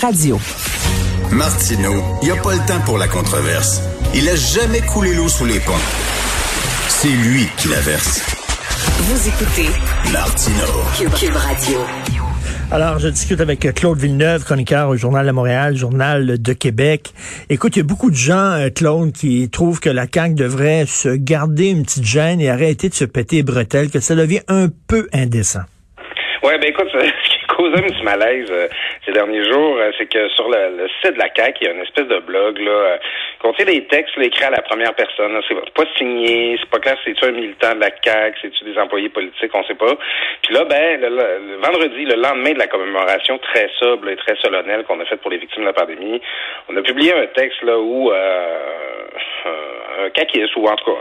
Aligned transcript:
Radio. 0.00 0.38
Martino, 1.30 1.92
il 2.22 2.24
n'y 2.24 2.30
a 2.30 2.40
pas 2.40 2.54
le 2.54 2.66
temps 2.66 2.80
pour 2.86 2.96
la 2.96 3.06
controverse. 3.08 3.82
Il 4.14 4.26
a 4.26 4.34
jamais 4.34 4.80
coulé 4.80 5.12
l'eau 5.14 5.28
sous 5.28 5.44
les 5.44 5.60
ponts. 5.60 5.72
C'est 6.88 7.08
lui 7.08 7.46
qui 7.58 7.68
la 7.68 7.78
verse. 7.80 8.24
Vous 9.02 9.28
écoutez 9.28 9.68
Martino. 10.10 10.64
Cube, 10.96 11.36
Radio. 11.36 11.78
Alors, 12.70 13.00
je 13.00 13.08
discute 13.08 13.42
avec 13.42 13.60
Claude 13.74 13.98
Villeneuve, 13.98 14.44
chroniqueur 14.44 14.88
au 14.88 14.96
Journal 14.96 15.26
de 15.26 15.32
Montréal, 15.32 15.76
Journal 15.76 16.40
de 16.40 16.52
Québec. 16.54 17.12
Écoute, 17.50 17.76
il 17.76 17.80
y 17.80 17.82
a 17.82 17.86
beaucoup 17.86 18.10
de 18.10 18.16
gens, 18.16 18.52
euh, 18.52 18.70
Claude, 18.70 19.12
qui 19.12 19.50
trouvent 19.50 19.80
que 19.80 19.90
la 19.90 20.06
CAQ 20.10 20.34
devrait 20.34 20.86
se 20.86 21.10
garder 21.10 21.68
une 21.68 21.82
petite 21.82 22.04
gêne 22.04 22.40
et 22.40 22.48
arrêter 22.48 22.88
de 22.88 22.94
se 22.94 23.04
péter 23.04 23.36
les 23.36 23.42
bretelles, 23.42 23.90
que 23.90 24.00
ça 24.00 24.14
devient 24.14 24.40
un 24.48 24.68
peu 24.88 25.06
indécent. 25.12 25.64
Ouais, 26.42 26.58
ben 26.58 26.70
écoute, 26.70 26.88
causé 27.56 27.76
un 27.78 27.82
petit 27.82 28.02
malaise 28.02 28.48
euh, 28.50 28.68
ces 29.04 29.12
derniers 29.12 29.44
jours, 29.44 29.76
euh, 29.76 29.90
c'est 29.98 30.06
que 30.06 30.28
sur 30.30 30.48
le, 30.48 30.88
site 31.02 31.14
de 31.14 31.18
la 31.18 31.28
CAQ, 31.34 31.58
il 31.60 31.66
y 31.66 31.70
a 31.70 31.74
une 31.74 31.82
espèce 31.82 32.06
de 32.06 32.18
blog 32.20 32.58
là, 32.58 32.70
euh, 32.70 32.96
qui 32.98 33.38
contient 33.38 33.64
des 33.64 33.84
textes 33.86 34.16
là, 34.16 34.24
écrits 34.24 34.44
à 34.44 34.50
la 34.50 34.62
première 34.62 34.94
personne. 34.94 35.38
C'est 35.48 35.74
pas 35.74 35.84
signé, 35.96 36.56
c'est 36.60 36.70
pas 36.70 36.78
clair 36.78 36.96
c'est-tu 37.04 37.24
un 37.24 37.32
militant 37.32 37.74
de 37.74 37.80
la 37.80 37.90
CAQ, 38.02 38.38
c'est-tu 38.42 38.64
des 38.64 38.78
employés 38.78 39.08
politiques, 39.08 39.50
on 39.54 39.64
sait 39.64 39.74
pas. 39.74 39.94
Puis 40.42 40.54
là, 40.54 40.64
ben, 40.64 41.00
le, 41.00 41.56
vendredi, 41.56 42.04
le 42.04 42.16
lendemain 42.16 42.52
de 42.52 42.58
la 42.58 42.66
commémoration 42.66 43.38
très 43.38 43.68
sobre 43.78 44.08
et 44.08 44.16
très 44.16 44.36
solennelle 44.36 44.84
qu'on 44.84 45.00
a 45.00 45.04
faite 45.04 45.20
pour 45.20 45.30
les 45.30 45.38
victimes 45.38 45.62
de 45.62 45.68
la 45.68 45.72
pandémie, 45.72 46.20
on 46.68 46.76
a 46.76 46.82
publié 46.82 47.14
un 47.14 47.26
texte 47.26 47.62
là 47.62 47.78
où 47.78 48.10
euh, 48.10 49.06
un 50.04 50.10
caquiste, 50.10 50.56
ou 50.56 50.66
en 50.66 50.76
tout 50.76 50.92
cas, 50.92 51.00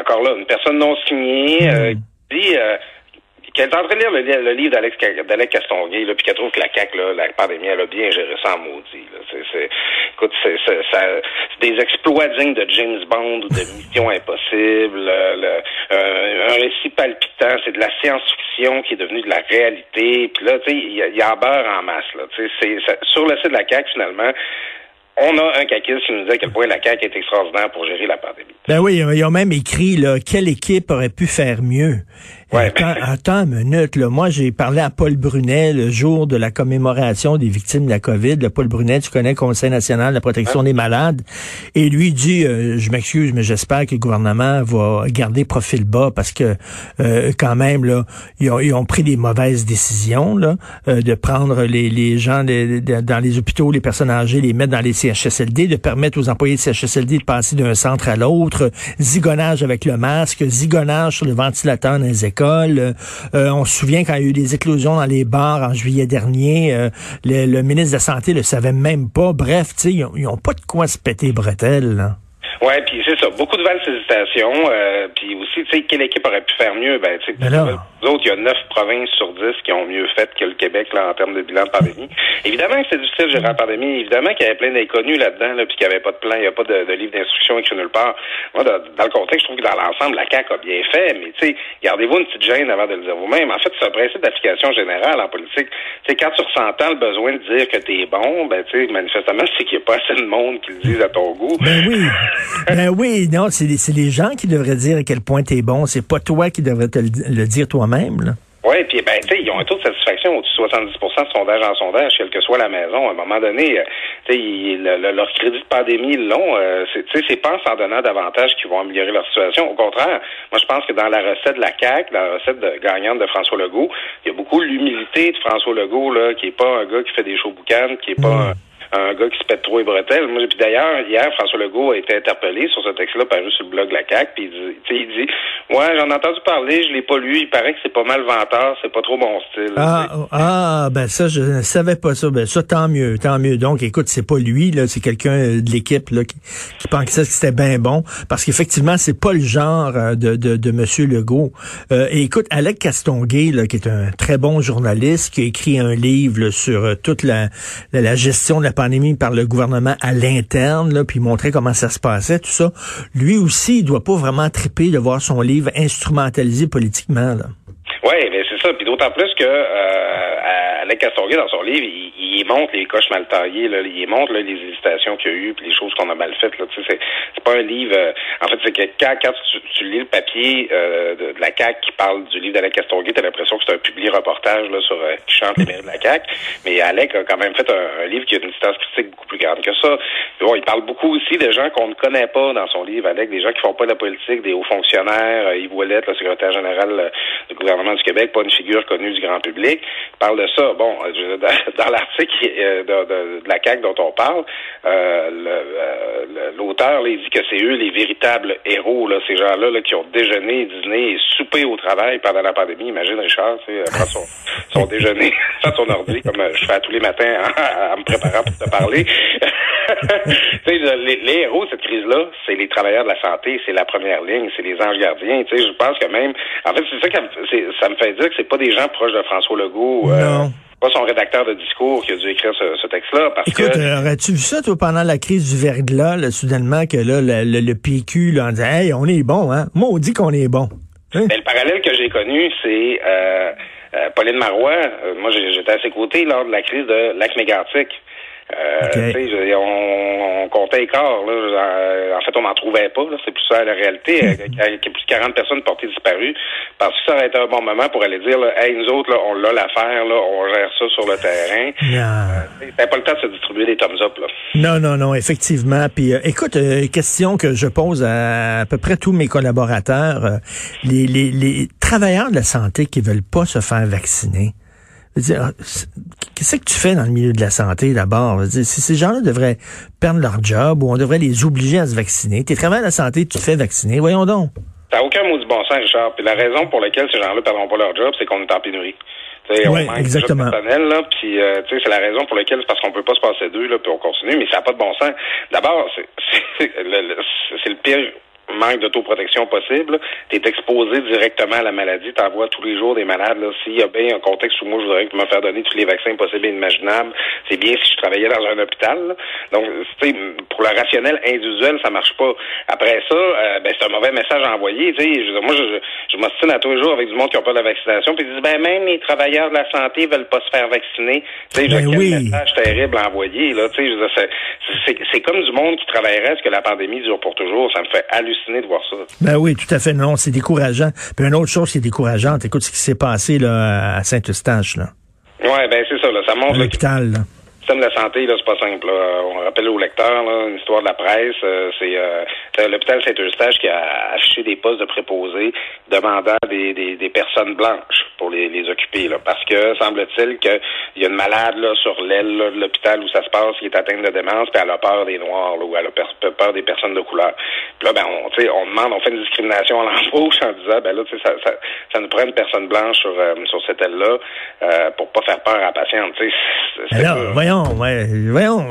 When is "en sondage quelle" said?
111.62-112.30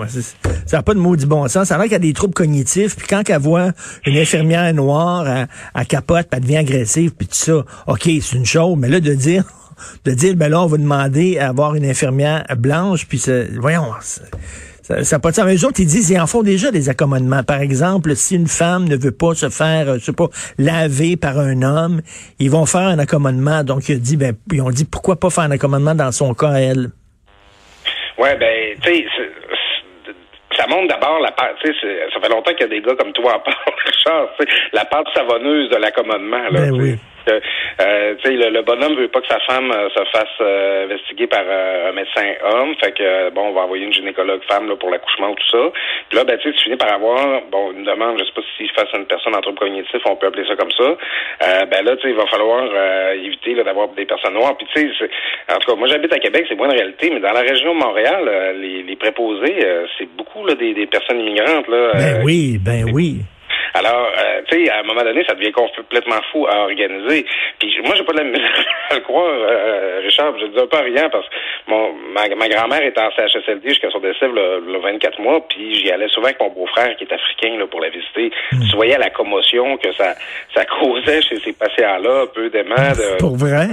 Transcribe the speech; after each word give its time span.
ça 0.66 0.78
n'a 0.78 0.84
pas 0.84 0.94
de 0.94 1.00
maudit 1.00 1.26
bon 1.26 1.48
sens. 1.48 1.68
Ça 1.68 1.76
a 1.76 1.78
l'air 1.78 1.86
qu'il 1.86 1.94
y 1.94 1.96
a 1.96 2.00
des 2.00 2.14
troubles 2.14 2.34
cognitifs, 2.34 2.96
puis 2.96 3.08
quand 3.08 3.30
elle 3.30 3.40
voit 3.40 3.72
une 4.06 4.18
infirmière 4.18 4.74
noire, 4.74 5.48
à 5.74 5.86
capote, 5.86 6.28
puis 6.30 6.38
elle 6.38 6.42
devient 6.42 6.58
agressive, 6.58 7.12
puis 7.12 7.28
tout 7.28 7.36
ça, 7.36 7.66
OK, 7.88 8.04
c'est 8.04 8.34
une 8.34 8.46
chose, 8.46 8.76
mais 8.78 8.90
là, 8.90 9.00
de 9.00 9.14
dire 9.14 9.46
de 10.06 10.12
dire, 10.12 10.36
ben 10.36 10.50
là, 10.50 10.62
on 10.62 10.68
va 10.68 10.78
demander 10.78 11.40
à 11.40 11.50
avoir 11.50 11.76
une 11.76 11.86
infirmière 11.86 12.46
blanche, 12.58 13.08
puis 13.08 13.22
voyons, 13.60 13.86
ça 14.84 15.02
n'a 15.02 15.20
pas 15.20 15.32
de 15.32 15.36
sens. 15.36 15.46
Mais 15.46 15.56
eux 15.56 15.66
autres, 15.66 15.80
ils 15.80 15.88
disent, 15.88 16.10
ils 16.10 16.20
en 16.20 16.28
font 16.28 16.44
déjà 16.44 16.72
des 16.72 16.90
accommodements. 16.90 17.44
Par 17.44 17.62
exemple, 17.62 18.16
si 18.16 18.36
une 18.36 18.48
femme 18.48 18.88
ne 18.88 18.98
veut 18.98 19.12
pas 19.12 19.34
se 19.34 19.50
faire, 19.50 19.90
euh, 19.90 19.98
je 20.00 20.06
sais 20.06 20.14
pas, 20.14 20.28
laver 20.58 21.16
par 21.16 21.40
un 21.40 21.62
homme, 21.62 22.02
ils 22.40 22.52
vont 22.52 22.66
faire 22.66 22.88
un 22.88 23.00
accommodement. 23.00 23.64
Donc, 23.64 23.88
ils 23.90 24.00
dit, 24.02 24.18
ben, 24.18 24.36
ils 24.52 24.62
ont 24.62 24.72
dit, 24.72 24.86
pourquoi 24.86 25.20
pas 25.20 25.30
faire 25.30 25.46
un 25.46 25.52
accommodement 25.52 25.96
dans 25.96 26.12
son 26.12 26.34
cas, 26.34 26.54
elle? 26.54 26.92
Ouais, 28.18 28.36
ben, 28.36 28.78
tu 28.82 28.94
sais, 28.94 29.06
ça 30.56 30.68
montre 30.68 30.88
d'abord 30.88 31.20
la 31.20 31.32
part, 31.32 31.50
tu 31.64 31.74
sais, 31.74 32.08
ça 32.14 32.20
fait 32.20 32.30
longtemps 32.30 32.52
qu'il 32.52 32.62
y 32.62 32.64
a 32.64 32.68
des 32.68 32.82
gars 32.82 32.96
comme 32.96 33.14
toi 33.14 33.36
à 33.36 33.40
part, 33.40 33.66
la 34.74 34.86
part 34.86 35.04
savonneuse 35.14 35.70
de 35.70 35.78
l'accommodement, 35.78 36.50
là. 36.50 36.62
Ben 36.62 36.72
oui. 36.72 36.96
Euh, 37.30 38.16
le, 38.26 38.50
le, 38.50 38.62
bonhomme 38.62 38.96
veut 38.96 39.08
pas 39.08 39.22
que 39.22 39.28
sa 39.28 39.40
femme 39.40 39.72
euh, 39.72 39.90
se 39.90 40.04
fasse 40.12 40.36
euh, 40.42 40.86
investiguer 40.86 41.28
par 41.28 41.44
euh, 41.46 41.90
un 41.90 41.94
médecin 41.94 42.34
homme. 42.44 42.76
Fait 42.84 42.92
que 42.92 43.30
bon, 43.32 43.50
on 43.50 43.54
va 43.54 43.62
envoyer 43.62 43.86
une 43.86 43.94
gynécologue 43.94 44.42
femme 44.48 44.68
là, 44.68 44.76
pour 44.76 44.90
l'accouchement 44.90 45.32
ou 45.32 45.36
tout 45.36 45.50
ça. 45.52 45.72
Puis 46.10 46.18
là, 46.18 46.24
ben, 46.24 46.38
tu 46.38 46.54
finis 46.54 46.76
par 46.76 46.94
avoir 46.94 47.42
bon 47.52 47.72
une 47.72 47.84
demande, 47.84 48.20
je 48.20 48.26
sais 48.26 48.32
pas 48.36 48.42
si 48.58 48.68
face 48.70 48.90
à 48.94 48.98
une 48.98 49.06
personne 49.06 49.36
en 49.36 49.42
trouble 49.42 49.60
cognitif, 49.60 50.02
on 50.06 50.16
peut 50.16 50.28
appeler 50.28 50.48
ça 50.48 50.56
comme 50.56 50.72
ça. 50.72 50.98
ben 51.66 51.86
là, 51.86 51.96
tu 51.96 52.04
sais, 52.04 52.10
il 52.10 52.16
va 52.16 52.26
falloir 52.28 52.64
éviter 53.14 53.56
d'avoir 53.56 53.90
des 53.90 54.06
personnes 54.06 54.34
noires. 54.34 54.58
Puis 54.58 54.68
tu 54.74 54.94
sais, 54.94 55.10
en 55.50 55.58
tout 55.60 55.72
cas, 55.72 55.78
moi 55.78 55.88
j'habite 55.88 56.14
à 56.14 56.20
Québec, 56.20 56.46
c'est 56.48 56.56
moins 56.56 56.68
une 56.70 56.78
réalité, 56.78 57.10
mais 57.12 57.20
dans 57.20 57.32
la 57.32 57.42
région 57.42 57.74
de 57.74 57.80
Montréal, 57.80 58.56
les, 58.60 58.84
les 58.84 58.96
préposés, 58.96 59.66
c'est 59.98 60.10
beaucoup 60.16 60.46
là, 60.46 60.56
des, 60.56 60.74
des 60.74 60.88
personnes 60.88 61.20
immigrantes. 61.20 61.68
Là, 61.68 61.92
ben 61.94 62.22
oui, 62.24 62.58
ben 62.60 62.86
oui. 62.94 63.22
Alors, 63.74 64.12
euh, 64.18 64.42
tu 64.48 64.66
sais, 64.66 64.70
à 64.70 64.80
un 64.80 64.84
moment 64.84 65.02
donné, 65.02 65.24
ça 65.26 65.34
devient 65.34 65.52
complètement 65.52 66.22
fou 66.32 66.46
à 66.48 66.60
organiser. 66.60 67.26
Puis 67.60 67.76
moi, 67.84 67.96
j'ai 67.96 68.04
pas 68.04 68.14
de 68.14 68.20
la 68.20 68.24
misère 68.26 68.66
à 68.92 68.96
le 68.96 69.02
croire, 69.02 69.26
euh, 69.28 70.02
Richard. 70.04 70.38
Je 70.38 70.46
le 70.46 70.52
dis 70.52 70.68
pas 70.70 70.82
rien 70.82 71.10
parce 71.10 71.28
que 71.28 71.34
mon, 71.68 71.94
ma, 72.14 72.28
ma 72.36 72.48
grand-mère 72.50 72.84
était 72.84 73.02
en 73.02 73.10
CHSLD 73.12 73.70
jusqu'à 73.70 73.90
son 73.90 74.00
décès 74.00 74.28
le, 74.28 74.80
24 74.80 75.20
mois, 75.22 75.40
puis 75.48 75.74
j'y 75.76 75.92
allais 75.92 76.10
souvent 76.10 76.28
avec 76.28 76.40
mon 76.40 76.50
beau-frère 76.50 76.96
qui 76.98 77.06
est 77.06 77.14
africain 77.14 77.58
là, 77.58 77.66
pour 77.66 77.82
la 77.82 77.90
visiter. 77.90 78.32
Hmm. 78.52 78.60
Tu 78.70 78.76
voyais 78.76 78.98
la 78.98 79.10
commotion 79.10 79.78
que 79.78 79.92
ça, 79.94 80.14
ça 80.54 80.66
causait 80.66 81.22
chez 81.22 81.40
ces 81.40 81.54
patients-là, 81.54 82.28
peu 82.34 82.50
d'aimants. 82.50 82.76
De, 82.76 83.18
pour 83.20 83.38
vrai? 83.38 83.70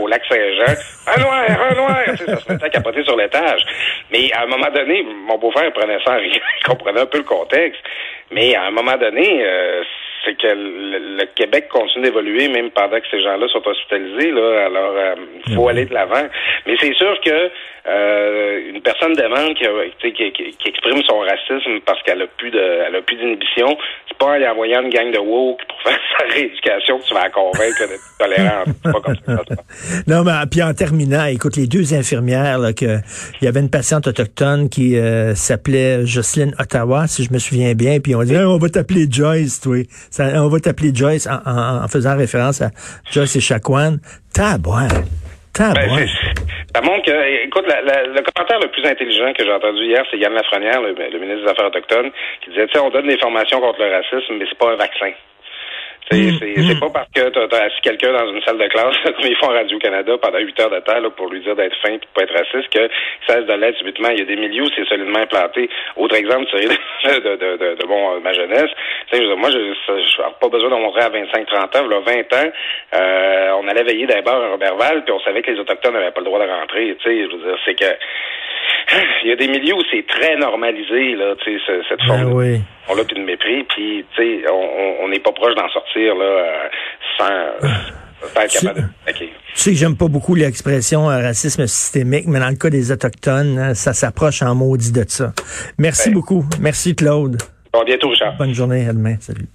Au 0.00 0.06
lac 0.06 0.22
Saint-Jean. 0.28 0.74
Un 1.14 1.20
noir, 1.20 1.44
un 1.70 1.74
noir! 1.74 2.00
ça 2.06 2.36
se 2.36 2.52
mettait 2.52 2.66
à 2.66 2.70
capoter 2.70 3.02
sur 3.02 3.16
l'étage. 3.16 3.60
Mais 4.12 4.30
à 4.32 4.42
un 4.42 4.46
moment 4.46 4.70
donné, 4.72 5.04
mon 5.26 5.36
beau-frère 5.38 5.72
prenait 5.72 5.98
ça 6.04 6.12
en 6.12 6.18
rien. 6.18 6.38
Il 6.60 6.68
comprenait 6.68 7.00
un 7.00 7.06
peu 7.06 7.18
le 7.18 7.24
contexte. 7.24 7.82
Mais 8.30 8.54
à 8.54 8.64
un 8.64 8.70
moment 8.70 8.96
donné, 8.96 9.44
euh, 9.44 9.82
c'est 10.24 10.36
que 10.36 10.48
le, 10.48 11.24
Québec 11.34 11.68
continue 11.68 12.04
d'évoluer 12.04 12.48
même 12.48 12.70
pendant 12.70 12.98
que 12.98 13.06
ces 13.10 13.22
gens-là 13.22 13.46
sont 13.48 13.66
hospitalisés. 13.66 14.30
Là, 14.32 14.66
alors, 14.66 14.94
il 15.46 15.52
euh, 15.52 15.54
faut 15.54 15.68
aller 15.68 15.84
de 15.84 15.94
l'avant. 15.94 16.26
Mais 16.66 16.76
c'est 16.80 16.94
sûr 16.94 17.18
que 17.20 17.50
euh, 17.86 18.70
une 18.70 18.80
personne 18.82 19.12
demande 19.12 19.54
qui, 19.54 20.12
qui, 20.12 20.32
qui, 20.32 20.68
exprime 20.68 21.02
son 21.04 21.20
racisme 21.20 21.80
parce 21.84 22.02
qu'elle 22.02 22.22
a 22.22 22.26
plus 22.26 22.50
de, 22.50 22.58
elle 22.58 22.96
a 22.96 23.02
plus 23.02 23.16
d'inhibition, 23.16 23.78
c'est 24.08 24.18
pas 24.18 24.26
en 24.26 24.36
lui 24.36 24.46
envoyant 24.46 24.82
une 24.82 24.90
gang 24.90 25.10
de 25.12 25.18
woke 25.18 25.65
faire 25.86 26.00
sa 26.18 26.24
rééducation 26.34 26.98
que 26.98 27.04
tu 27.04 27.14
vas 27.14 27.22
la 27.22 27.30
convaincre 27.30 27.88
d'être 27.88 28.18
tolérante. 28.18 28.68
C'est 28.84 28.92
pas 28.92 29.00
comme 29.00 29.16
ça. 29.26 29.42
non, 30.06 30.24
mais 30.24 30.32
puis 30.50 30.62
en 30.62 30.74
terminant, 30.74 31.24
écoute, 31.26 31.56
les 31.56 31.66
deux 31.66 31.94
infirmières, 31.94 32.58
là, 32.58 32.72
que 32.72 32.98
il 33.40 33.44
y 33.44 33.48
avait 33.48 33.60
une 33.60 33.70
patiente 33.70 34.06
autochtone 34.06 34.68
qui 34.68 34.98
euh, 34.98 35.34
s'appelait 35.34 36.06
Jocelyne 36.06 36.54
Ottawa, 36.58 37.06
si 37.06 37.24
je 37.24 37.32
me 37.32 37.38
souviens 37.38 37.74
bien, 37.74 38.00
puis 38.00 38.14
on 38.14 38.22
dit 38.22 38.36
on 38.36 38.58
va 38.58 38.68
t'appeler 38.68 39.06
Joyce, 39.10 39.60
toi 39.60 39.76
on 40.18 40.48
va 40.48 40.60
t'appeler 40.60 40.90
Joyce 40.94 41.26
en, 41.26 41.88
faisant 41.88 42.16
référence 42.16 42.62
à 42.62 42.70
Joyce 43.10 43.36
et 43.36 43.40
Chacoan. 43.40 43.98
Tabouin. 44.34 44.88
Tabouin. 45.52 45.96
Ben, 45.96 46.08
ça 46.74 46.82
montre 46.82 47.06
que, 47.06 47.44
écoute, 47.44 47.64
le 47.66 48.20
commentaire 48.20 48.60
le 48.60 48.68
plus 48.68 48.84
intelligent 48.84 49.32
que 49.32 49.44
j'ai 49.44 49.52
entendu 49.52 49.82
hier, 49.84 50.04
c'est 50.10 50.18
Yann 50.18 50.34
Lafrenière, 50.34 50.82
le, 50.82 50.92
le, 50.92 51.18
ministre 51.18 51.44
des 51.44 51.50
Affaires 51.50 51.66
autochtones, 51.66 52.10
qui 52.44 52.50
disait, 52.50 52.66
tu 52.66 52.72
sais, 52.74 52.78
on 52.80 52.90
donne 52.90 53.06
des 53.06 53.16
formations 53.16 53.60
contre 53.60 53.80
le 53.80 53.90
racisme, 53.92 54.34
mais 54.38 54.44
c'est 54.46 54.58
pas 54.58 54.72
un 54.72 54.76
vaccin. 54.76 55.12
C'est 56.10 56.20
mm. 56.20 56.78
pas 56.78 56.90
parce 56.90 57.08
que 57.12 57.28
tu 57.30 57.38
as, 57.38 57.62
assis 57.62 57.80
quelqu'un 57.82 58.12
dans 58.12 58.32
une 58.32 58.40
salle 58.42 58.58
de 58.58 58.68
classe, 58.68 58.96
comme 59.04 59.24
ils 59.24 59.36
font 59.36 59.48
Radio-Canada, 59.48 60.16
pendant 60.22 60.38
huit 60.38 60.58
heures 60.60 60.70
de 60.70 60.78
temps 60.80 61.00
là, 61.00 61.10
pour 61.10 61.28
lui 61.28 61.40
dire 61.40 61.56
d'être 61.56 61.76
fin 61.82 61.94
et 61.94 61.98
de 61.98 62.06
pas 62.14 62.22
être 62.22 62.32
raciste, 62.32 62.68
que 62.72 62.88
cesse 63.26 63.44
de 63.44 63.52
l'être 63.54 63.78
subitement. 63.78 64.10
Il 64.10 64.20
y 64.20 64.22
a 64.22 64.24
des 64.24 64.36
milieux 64.36 64.62
où 64.62 64.68
c'est 64.76 64.86
solidement 64.86 65.18
implanté. 65.18 65.68
Autre 65.96 66.14
exemple, 66.14 66.46
c'est 66.52 66.66
de, 67.20 67.36
de, 67.36 67.56
de, 67.56 67.74
de, 67.74 67.86
bon, 67.86 68.20
ma 68.20 68.32
jeunesse. 68.32 68.70
moi, 69.36 69.50
je 69.50 69.58
n'ai 69.58 70.32
pas 70.40 70.48
besoin 70.48 70.70
d'en 70.70 70.80
montrer 70.80 71.02
à 71.02 71.10
25-30 71.10 71.78
ans. 71.78 71.86
Là, 71.88 72.00
20 72.06 72.34
ans, 72.34 72.50
euh, 72.94 73.50
on 73.60 73.68
allait 73.68 73.84
veiller 73.84 74.06
d'abord 74.06 74.42
à 74.42 74.50
Robertval, 74.50 75.04
puis 75.04 75.12
on 75.12 75.20
savait 75.20 75.42
que 75.42 75.50
les 75.50 75.58
Autochtones 75.58 75.94
n'avaient 75.94 76.12
pas 76.12 76.20
le 76.20 76.26
droit 76.26 76.38
de 76.38 76.50
rentrer. 76.50 76.96
Je 77.04 77.10
veux 77.10 77.42
dire, 77.42 77.58
c'est 77.64 77.74
que 77.74 77.84
il 79.24 79.28
y 79.28 79.32
a 79.32 79.36
des 79.36 79.48
milieux 79.48 79.74
où 79.74 79.82
c'est 79.90 80.06
très 80.06 80.36
normalisé, 80.36 81.14
là, 81.14 81.34
tu 81.42 81.58
sais, 81.58 81.80
cette 81.88 81.98
ben 82.00 82.06
forme 82.06 82.32
oui. 82.34 82.60
on 82.88 82.94
l'a 82.94 83.04
plus 83.04 83.16
de 83.16 83.24
mépris, 83.24 83.64
puis 83.64 84.04
tu 84.14 84.22
sais, 84.22 84.50
on 84.50 85.08
n'est 85.08 85.20
pas 85.20 85.32
proche 85.32 85.54
d'en 85.54 85.68
sortir 85.70 86.14
là, 86.14 86.24
euh, 86.24 86.68
sans 87.18 87.68
Tu 88.48 89.28
sais 89.54 89.70
que 89.70 89.76
j'aime 89.76 89.96
pas 89.96 90.08
beaucoup 90.08 90.34
l'expression 90.34 91.10
euh, 91.10 91.20
racisme 91.20 91.66
systémique, 91.66 92.26
mais 92.26 92.40
dans 92.40 92.48
le 92.48 92.56
cas 92.56 92.70
des 92.70 92.90
Autochtones, 92.92 93.58
hein, 93.58 93.74
ça 93.74 93.92
s'approche 93.92 94.42
en 94.42 94.54
maudit 94.54 94.92
de 94.92 95.04
ça. 95.06 95.32
Merci 95.78 96.10
beaucoup. 96.10 96.44
Merci, 96.60 96.94
Claude. 96.94 97.36
Bon, 97.72 97.80
à 97.80 97.84
bientôt, 97.84 98.08
Richard. 98.08 98.36
Bonne 98.36 98.54
journée, 98.54 98.88
à 98.88 98.92
demain. 98.92 99.16
Salut. 99.20 99.46